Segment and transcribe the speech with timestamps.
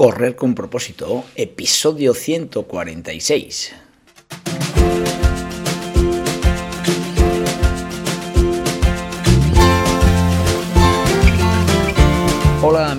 [0.00, 3.74] Correr con propósito, episodio 146.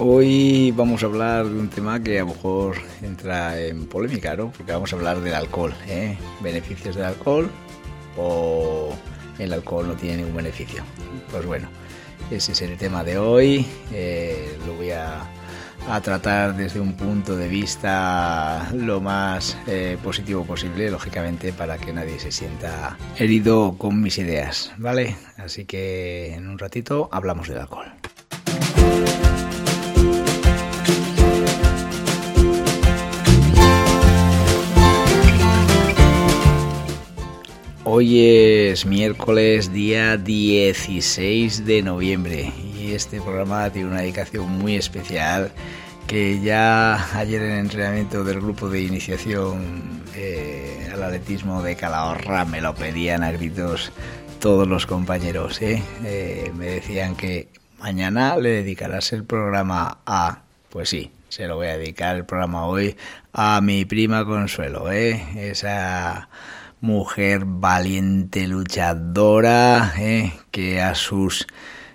[0.00, 4.52] Hoy vamos a hablar de un tema que a lo mejor entra en polémica, ¿no?
[4.52, 6.16] Porque vamos a hablar del alcohol, ¿eh?
[6.40, 7.50] Beneficios del alcohol
[8.16, 8.94] o
[9.40, 10.84] el alcohol no tiene ningún beneficio.
[11.32, 11.68] Pues bueno,
[12.30, 13.66] ese es el tema de hoy.
[13.92, 15.18] Eh, lo voy a,
[16.00, 22.20] tratar desde un punto de vista lo más eh, positivo posible, lógicamente, para que nadie
[22.20, 25.16] se sienta herido con mis ideas, ¿vale?
[25.38, 27.97] Así que en un ratito hablamos del alcohol.
[37.90, 45.50] Hoy es miércoles día 16 de noviembre y este programa tiene una dedicación muy especial
[46.06, 52.44] que ya ayer en el entrenamiento del grupo de iniciación eh, al atletismo de Calahorra
[52.44, 53.90] me lo pedían a gritos
[54.38, 55.62] todos los compañeros.
[55.62, 55.82] ¿eh?
[56.04, 60.42] Eh, me decían que mañana le dedicarás el programa a...
[60.68, 62.96] Pues sí, se lo voy a dedicar el programa hoy
[63.32, 66.28] a mi prima Consuelo, esa
[66.80, 70.32] mujer valiente, luchadora, ¿eh?
[70.50, 71.46] que a sus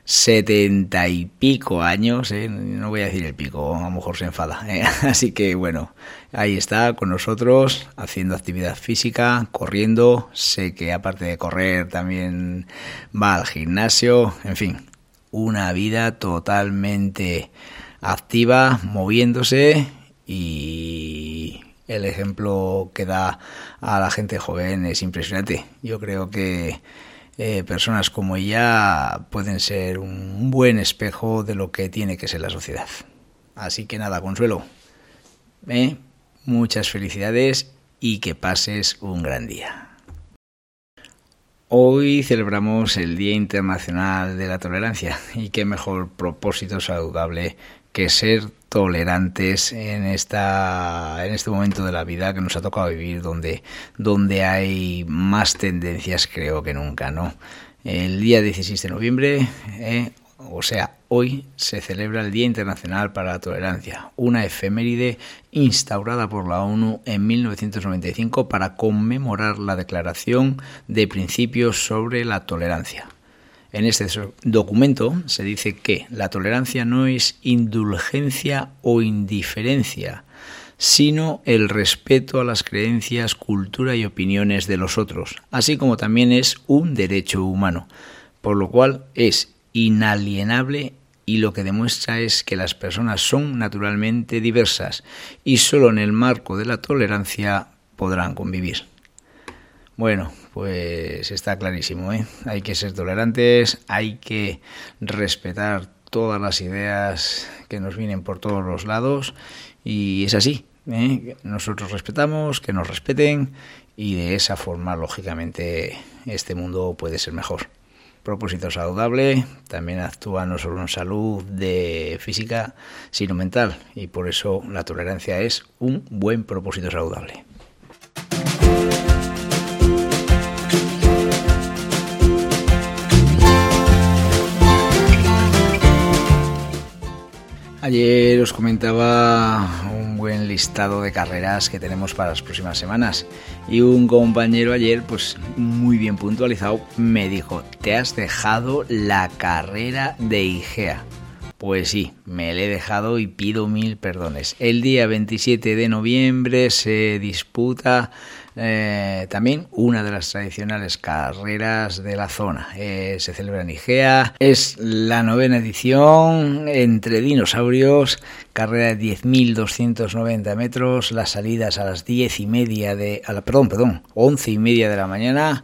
[0.05, 2.49] setenta y pico años, ¿eh?
[2.49, 4.61] no voy a decir el pico, a lo mejor se enfada.
[4.67, 4.83] ¿eh?
[5.03, 5.93] Así que bueno,
[6.31, 10.29] ahí está con nosotros haciendo actividad física, corriendo.
[10.33, 12.67] Sé que aparte de correr también
[13.15, 14.85] va al gimnasio, en fin,
[15.31, 17.49] una vida totalmente
[18.01, 19.87] activa, moviéndose
[20.25, 23.39] y el ejemplo que da
[23.81, 25.65] a la gente joven es impresionante.
[25.81, 26.81] Yo creo que
[27.37, 32.41] eh, personas como ella pueden ser un buen espejo de lo que tiene que ser
[32.41, 32.87] la sociedad.
[33.55, 34.63] Así que nada, Consuelo,
[35.67, 35.97] ¿eh?
[36.45, 39.89] muchas felicidades y que pases un gran día.
[41.69, 47.57] Hoy celebramos el Día Internacional de la Tolerancia y qué mejor propósito saludable
[47.93, 52.89] que ser tolerantes en esta en este momento de la vida que nos ha tocado
[52.89, 53.61] vivir donde
[53.99, 57.35] donde hay más tendencias creo que nunca no
[57.83, 63.33] el día 16 de noviembre eh, o sea hoy se celebra el Día Internacional para
[63.33, 65.19] la Tolerancia una efeméride
[65.51, 73.12] instaurada por la ONU en 1995 para conmemorar la declaración de principios sobre la tolerancia
[73.73, 74.05] en este
[74.43, 80.23] documento se dice que la tolerancia no es indulgencia o indiferencia,
[80.77, 86.31] sino el respeto a las creencias, cultura y opiniones de los otros, así como también
[86.31, 87.87] es un derecho humano,
[88.41, 90.93] por lo cual es inalienable
[91.25, 95.03] y lo que demuestra es que las personas son naturalmente diversas
[95.43, 98.92] y solo en el marco de la tolerancia podrán convivir.
[99.95, 102.11] Bueno, pues está clarísimo.
[102.13, 102.25] ¿eh?
[102.45, 104.59] Hay que ser tolerantes, hay que
[104.99, 109.35] respetar todas las ideas que nos vienen por todos los lados
[109.83, 110.65] y es así.
[110.91, 111.35] ¿eh?
[111.43, 113.53] Nosotros respetamos, que nos respeten
[113.95, 117.67] y de esa forma, lógicamente, este mundo puede ser mejor.
[118.23, 122.73] Propósito saludable también actúa no solo en salud de física,
[123.11, 127.43] sino mental y por eso la tolerancia es un buen propósito saludable.
[137.83, 143.25] Ayer os comentaba un buen listado de carreras que tenemos para las próximas semanas
[143.67, 150.15] y un compañero ayer, pues muy bien puntualizado, me dijo, te has dejado la carrera
[150.17, 151.03] de IGEA.
[151.57, 154.55] Pues sí, me la he dejado y pido mil perdones.
[154.59, 158.11] El día 27 de noviembre se disputa
[158.55, 162.69] eh, también una de las tradicionales carreras de la zona.
[162.75, 168.19] Eh, se celebra en Igea, es la novena edición entre dinosaurios,
[168.53, 173.69] carrera de 10.290 metros, las salidas a las 10 y media de, a la, perdón,
[173.69, 175.63] perdón, 11 y media de la mañana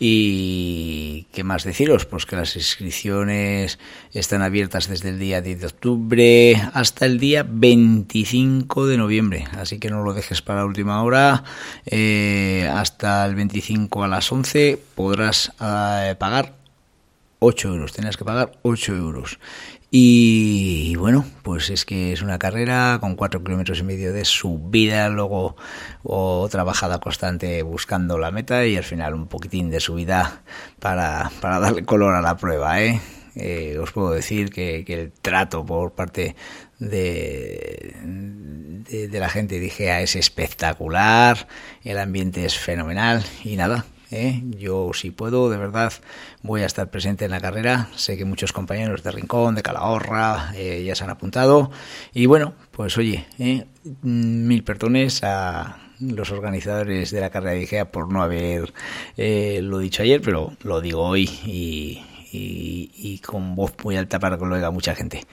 [0.00, 3.78] Y qué más deciros, pues que las inscripciones
[4.12, 9.78] están abiertas desde el día 10 de octubre hasta el día 25 de noviembre, así
[9.78, 11.42] que no lo dejes para la última hora.
[11.86, 16.54] Eh, hasta el 25 a las 11 podrás eh, pagar
[17.40, 19.38] 8 euros, tendrás que pagar 8 euros.
[19.90, 25.08] Y, bueno, pues es que es una carrera con 4 kilómetros y medio de subida,
[25.08, 25.56] luego
[26.02, 30.42] otra bajada constante buscando la meta y al final un poquitín de subida
[30.78, 32.82] para, para darle color a la prueba.
[32.82, 33.00] ¿eh?
[33.34, 36.36] Eh, os puedo decir que, el trato por parte
[36.78, 41.48] de, de, de la gente dije es espectacular,
[41.82, 44.42] el ambiente es fenomenal y nada, ¿eh?
[44.56, 45.92] Yo, si puedo, de verdad,
[46.42, 47.88] voy a estar presente en la carrera.
[47.96, 51.70] Sé que muchos compañeros de Rincón, de Calahorra, eh, ya se han apuntado.
[52.12, 53.66] Y bueno, pues oye, ¿eh?
[54.02, 58.72] mil perdones a los organizadores de la carrera de IGEA por no haber
[59.16, 62.02] lo dicho ayer, pero lo digo hoy y,
[62.32, 65.24] y, y con voz muy alta para que lo oiga mucha gente.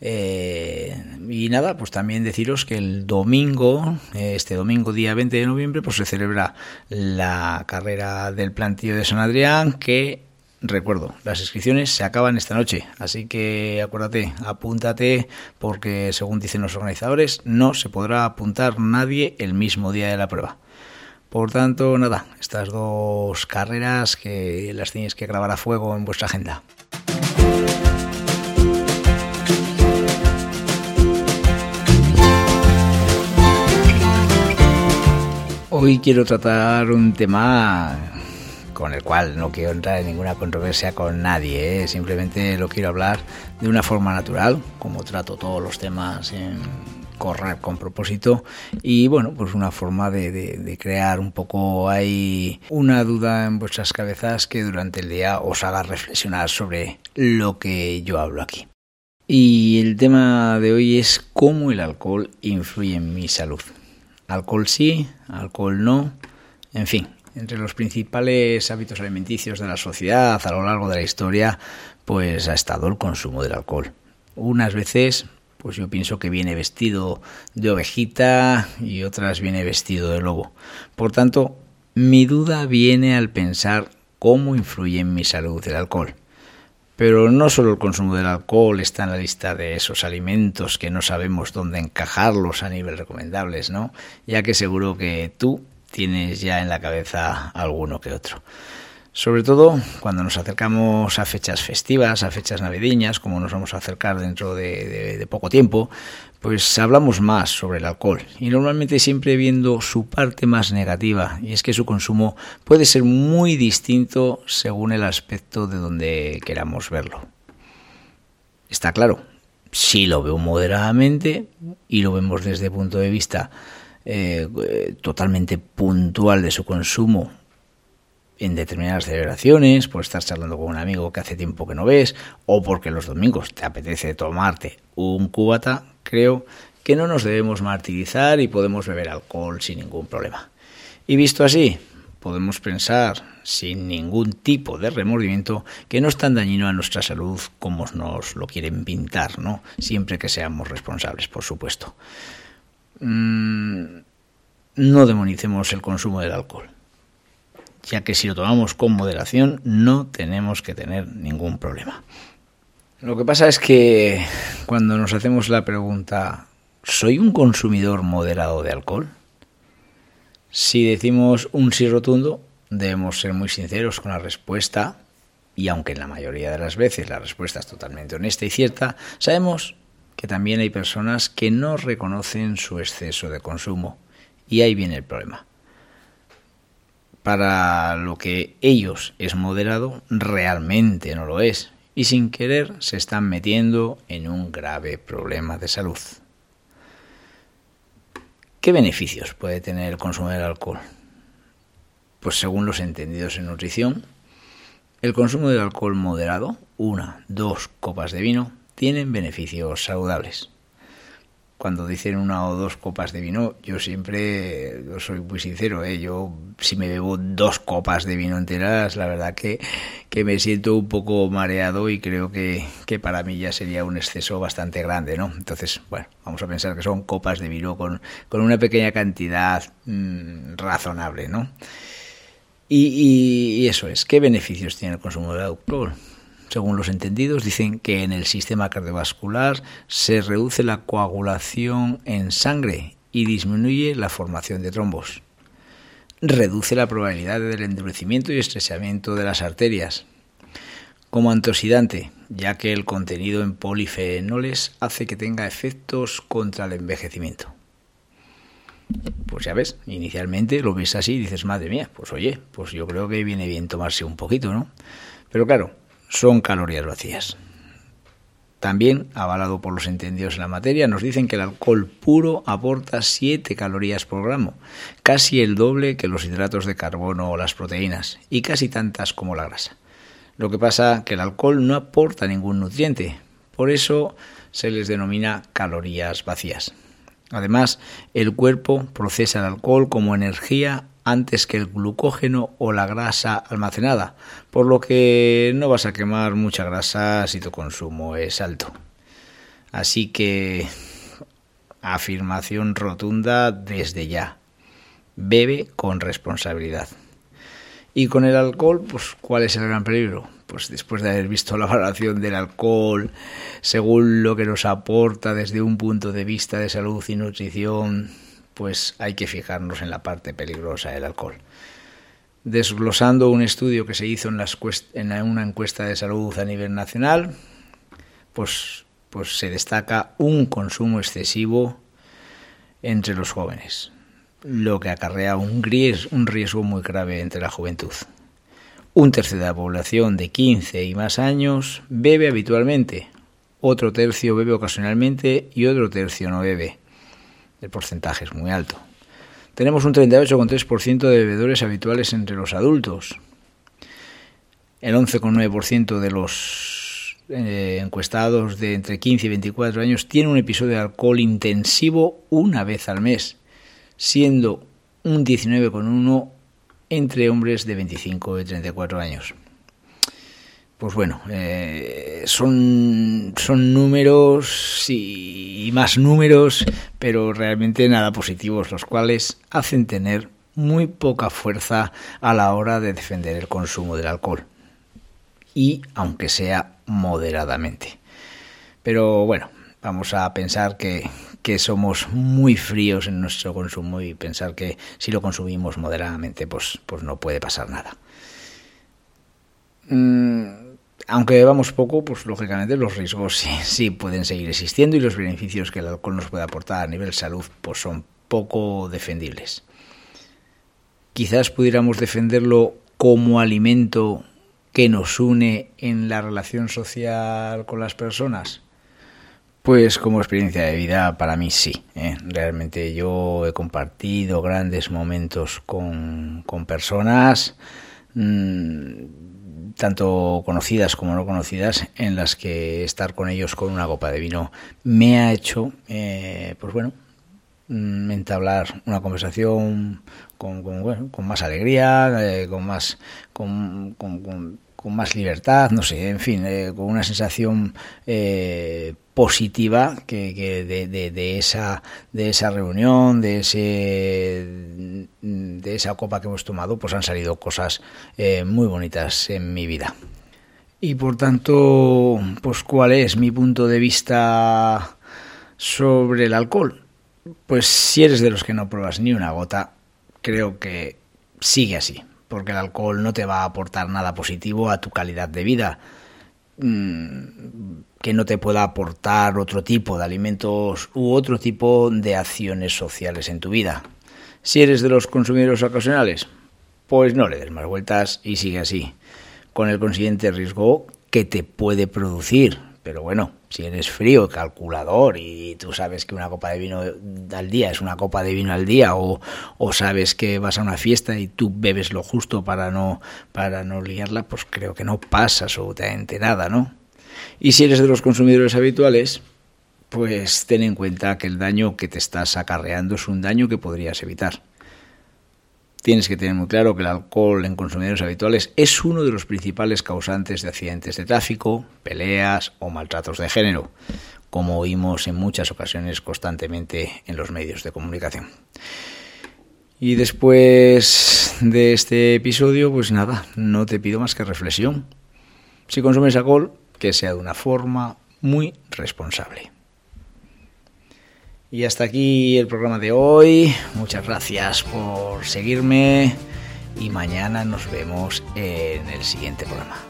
[0.00, 0.96] Eh,
[1.28, 5.96] y nada, pues también deciros que el domingo, este domingo día 20 de noviembre, pues
[5.96, 6.54] se celebra
[6.88, 10.22] la carrera del plantillo de San Adrián, que
[10.60, 15.28] recuerdo, las inscripciones se acaban esta noche, así que acuérdate, apúntate,
[15.58, 20.28] porque según dicen los organizadores, no se podrá apuntar nadie el mismo día de la
[20.28, 20.56] prueba.
[21.28, 26.26] Por tanto, nada, estas dos carreras que las tenéis que grabar a fuego en vuestra
[26.26, 26.62] agenda.
[35.80, 37.96] Hoy quiero tratar un tema
[38.72, 41.86] con el cual no quiero entrar en ninguna controversia con nadie, ¿eh?
[41.86, 43.20] simplemente lo quiero hablar
[43.60, 46.58] de una forma natural, como trato todos los temas en
[47.16, 48.42] correr con propósito
[48.82, 53.60] y bueno, pues una forma de, de, de, crear un poco hay una duda en
[53.60, 58.66] vuestras cabezas que durante el día os haga reflexionar sobre lo que yo hablo aquí.
[59.28, 63.60] Y el tema de hoy es cómo el alcohol influye en mi salud.
[64.28, 66.12] Alcohol sí, alcohol no,
[66.74, 71.02] en fin, entre los principales hábitos alimenticios de la sociedad a lo largo de la
[71.02, 71.58] historia,
[72.04, 73.92] pues ha estado el consumo del alcohol.
[74.36, 75.24] Unas veces,
[75.56, 77.22] pues yo pienso que viene vestido
[77.54, 80.52] de ovejita y otras viene vestido de lobo.
[80.94, 81.56] Por tanto,
[81.94, 83.88] mi duda viene al pensar
[84.18, 86.14] cómo influye en mi salud el alcohol.
[86.98, 90.90] Pero no solo el consumo del alcohol está en la lista de esos alimentos que
[90.90, 93.92] no sabemos dónde encajarlos a nivel recomendables, ¿no?
[94.26, 98.42] Ya que seguro que tú tienes ya en la cabeza alguno que otro.
[99.18, 103.78] Sobre todo cuando nos acercamos a fechas festivas, a fechas navideñas, como nos vamos a
[103.78, 105.90] acercar dentro de, poco tiempo,
[106.38, 111.52] pues hablamos más sobre el alcohol y normalmente siempre viendo su parte más negativa y
[111.52, 117.26] es que su consumo puede ser muy distinto según el aspecto de donde queramos verlo.
[118.70, 119.24] Está claro,
[119.72, 121.48] si lo veo moderadamente
[121.88, 123.50] y lo vemos desde el punto de vista
[124.04, 124.46] eh,
[125.00, 127.32] totalmente puntual de su consumo
[128.38, 132.14] en determinadas celebraciones, por estar charlando con un amigo que hace tiempo que no ves,
[132.46, 136.46] o porque los domingos te apetece tomarte un cubata, creo
[136.82, 140.50] que no nos debemos martirizar y podemos beber alcohol sin ningún problema.
[141.06, 141.78] Y visto así,
[142.20, 147.40] podemos pensar sin ningún tipo de remordimiento que no es tan dañino a nuestra salud
[147.58, 149.62] como nos lo quieren pintar, ¿no?
[149.78, 151.94] Siempre que seamos responsables, por supuesto.
[153.00, 154.00] Mm,
[154.76, 156.68] no demonicemos el consumo del alcohol,
[157.88, 162.02] ya que si lo tomamos con moderación no tenemos que tener ningún problema.
[163.00, 164.24] Lo que pasa es que
[164.66, 166.46] cuando nos hacemos la pregunta,
[166.82, 169.08] ¿soy un consumidor moderado de alcohol?
[170.50, 172.40] Si decimos un sí rotundo,
[172.70, 174.98] debemos ser muy sinceros con la respuesta
[175.54, 178.96] y aunque en la mayoría de las veces la respuesta es totalmente honesta y cierta,
[179.18, 179.76] sabemos
[180.16, 183.98] que también hay personas que no reconocen su exceso de consumo
[184.48, 185.47] y ahí viene el problema.
[187.28, 193.28] Para lo que ellos es moderado, realmente no lo es y sin querer se están
[193.28, 195.98] metiendo en un grave problema de salud.
[198.62, 200.78] ¿Qué beneficios puede tener el consumo del alcohol?
[202.20, 204.06] Pues según los entendidos en nutrición,
[205.02, 210.48] el consumo del alcohol moderado, una, dos copas de vino, tienen beneficios saludables
[211.58, 215.98] cuando dicen una o dos copas de vino, yo siempre, yo soy muy sincero, ¿eh?
[215.98, 219.58] yo si me bebo dos copas de vino enteras, la verdad que,
[220.08, 223.96] que me siento un poco mareado y creo que, que, para mí ya sería un
[223.96, 225.32] exceso bastante grande, ¿no?
[225.36, 229.64] Entonces, bueno, vamos a pensar que son copas de vino con, con una pequeña cantidad
[229.84, 231.50] mmm, razonable, ¿no?
[232.68, 235.92] Y, y, eso es, ¿qué beneficios tiene el consumo del alcohol?
[236.48, 242.96] Según los entendidos, dicen que en el sistema cardiovascular se reduce la coagulación en sangre
[243.12, 245.22] y disminuye la formación de trombos.
[246.20, 250.06] Reduce la probabilidad del endurecimiento y estrechamiento de las arterias.
[251.10, 257.54] Como antioxidante, ya que el contenido en polifenoles hace que tenga efectos contra el envejecimiento.
[259.26, 262.86] Pues ya ves, inicialmente lo ves así y dices, madre mía, pues oye, pues yo
[262.86, 264.70] creo que viene bien tomarse un poquito, ¿no?
[265.30, 265.72] Pero claro,
[266.08, 267.36] son calorías vacías.
[268.60, 273.02] También, avalado por los entendidos en la materia, nos dicen que el alcohol puro aporta
[273.02, 274.54] 7 calorías por gramo,
[275.04, 279.36] casi el doble que los hidratos de carbono o las proteínas, y casi tantas como
[279.36, 279.76] la grasa.
[280.38, 283.20] Lo que pasa que el alcohol no aporta ningún nutriente,
[283.54, 284.16] por eso
[284.50, 286.74] se les denomina calorías vacías.
[287.30, 287.78] Además,
[288.14, 294.14] el cuerpo procesa el alcohol como energía antes que el glucógeno o la grasa almacenada,
[294.50, 298.72] por lo que no vas a quemar mucha grasa si tu consumo es alto.
[299.72, 300.68] Así que
[301.82, 304.36] afirmación rotunda desde ya.
[305.16, 306.88] Bebe con responsabilidad.
[307.94, 310.28] Y con el alcohol, pues ¿cuál es el gran peligro?
[310.46, 313.10] Pues después de haber visto la valoración del alcohol,
[313.60, 318.10] según lo que nos aporta desde un punto de vista de salud y nutrición,
[318.58, 321.36] pues hay que fijarnos en la parte peligrosa del alcohol.
[322.42, 324.42] Desglosando un estudio que se hizo en,
[324.94, 327.36] en una encuesta de salud a nivel nacional,
[328.32, 331.78] pues, pues se destaca un consumo excesivo
[332.82, 333.92] entre los jóvenes,
[334.42, 337.92] lo que acarrea un riesgo muy grave entre la juventud.
[338.92, 343.06] Un tercio de la población de 15 y más años bebe habitualmente,
[343.60, 346.80] otro tercio bebe ocasionalmente y otro tercio no bebe.
[347.60, 348.76] El porcentaje es muy alto.
[349.54, 353.18] Tenemos un 38,3% de bebedores habituales entre los adultos.
[354.80, 360.72] El 11,9% de los eh, encuestados de entre 15 y 24 años tiene un episodio
[360.72, 363.36] de alcohol intensivo una vez al mes,
[363.96, 364.64] siendo
[365.02, 366.30] un 19,1%
[366.90, 369.34] entre hombres de 25 y 34 años
[370.78, 376.64] pues bueno, eh, son, son números y, más números,
[376.98, 382.92] pero realmente nada positivos, los cuales hacen tener muy poca fuerza a la hora de
[382.92, 384.44] defender el consumo del alcohol.
[385.52, 387.98] Y aunque sea moderadamente.
[388.84, 389.50] Pero bueno,
[389.82, 391.10] vamos a pensar que,
[391.42, 396.78] que somos muy fríos en nuestro consumo y pensar que si lo consumimos moderadamente, pues,
[396.86, 397.96] pues no puede pasar nada.
[399.90, 400.67] Mm,
[401.08, 405.70] aunque bebamos poco, pues lógicamente los riesgos sí, sí, pueden seguir existiendo y los beneficios
[405.70, 409.64] que el alcohol nos puede aportar a nivel salud pues son poco defendibles.
[411.14, 414.22] Quizás pudiéramos defenderlo como alimento
[414.72, 418.60] que nos une en la relación social con las personas.
[419.62, 421.84] Pues como experiencia de vida para mí sí.
[421.94, 422.18] ¿eh?
[422.22, 427.56] Realmente yo he compartido grandes momentos con, con personas.
[428.14, 429.37] Mmm,
[429.76, 434.20] tanto conocidas como no conocidas, en las que estar con ellos con una copa de
[434.20, 434.52] vino
[434.84, 436.92] me ha hecho, eh, pues bueno,
[437.68, 440.02] mm, entablar una conversación
[440.36, 442.98] con, con, más alegría, eh, con más
[443.32, 447.74] con, con, más libertad, no sé, en fin, eh, con una sensación
[449.18, 450.32] positiva que,
[450.64, 451.82] de, de, esa
[452.12, 455.08] de esa reunión de ese
[455.60, 457.80] de esa copa que hemos tomado pues han salido cosas
[458.16, 459.94] eh, muy bonitas en mi vida
[460.80, 464.96] y por tanto pues cuál es mi punto de vista
[465.56, 466.84] sobre el alcohol
[467.46, 469.72] pues si eres de los que no pruebas ni una gota
[470.22, 470.96] creo que
[471.40, 475.28] sigue así porque el alcohol no te va a aportar nada positivo a tu calidad
[475.28, 475.78] de vida
[476.58, 477.18] mm,
[478.00, 483.28] que no te pueda aportar otro tipo de alimentos u otro tipo de acciones sociales
[483.28, 483.82] en tu vida.
[484.42, 486.28] Si eres de los consumidores ocasionales,
[486.86, 488.94] pues no le des más vueltas y sigue así,
[489.52, 492.58] con el consiguiente riesgo que te puede producir.
[492.82, 496.82] Pero bueno, si eres frío, calculador y tú sabes que una copa de vino
[497.34, 499.20] al día es una copa de vino al día o,
[499.58, 503.02] o sabes que vas a una fiesta y tú bebes lo justo para no,
[503.32, 506.72] para no liarla, pues creo que no pasa absolutamente nada, ¿no?
[507.40, 509.20] Y si eres de los consumidores habituales,
[509.88, 513.58] pues ten en cuenta que el daño que te estás acarreando es un daño que
[513.58, 514.42] podrías evitar.
[515.82, 519.26] Tienes que tener muy claro que el alcohol en consumidores habituales es uno de los
[519.26, 523.70] principales causantes de accidentes de tráfico, peleas o maltratos de género,
[524.28, 528.28] como oímos en muchas ocasiones constantemente en los medios de comunicación.
[529.80, 534.86] Y después de este episodio, pues nada, no te pido más que reflexión.
[535.68, 539.52] Si consumes alcohol, que sea de una forma muy responsable.
[541.50, 543.54] Y hasta aquí el programa de hoy.
[543.74, 546.14] Muchas gracias por seguirme
[546.78, 549.87] y mañana nos vemos en el siguiente programa.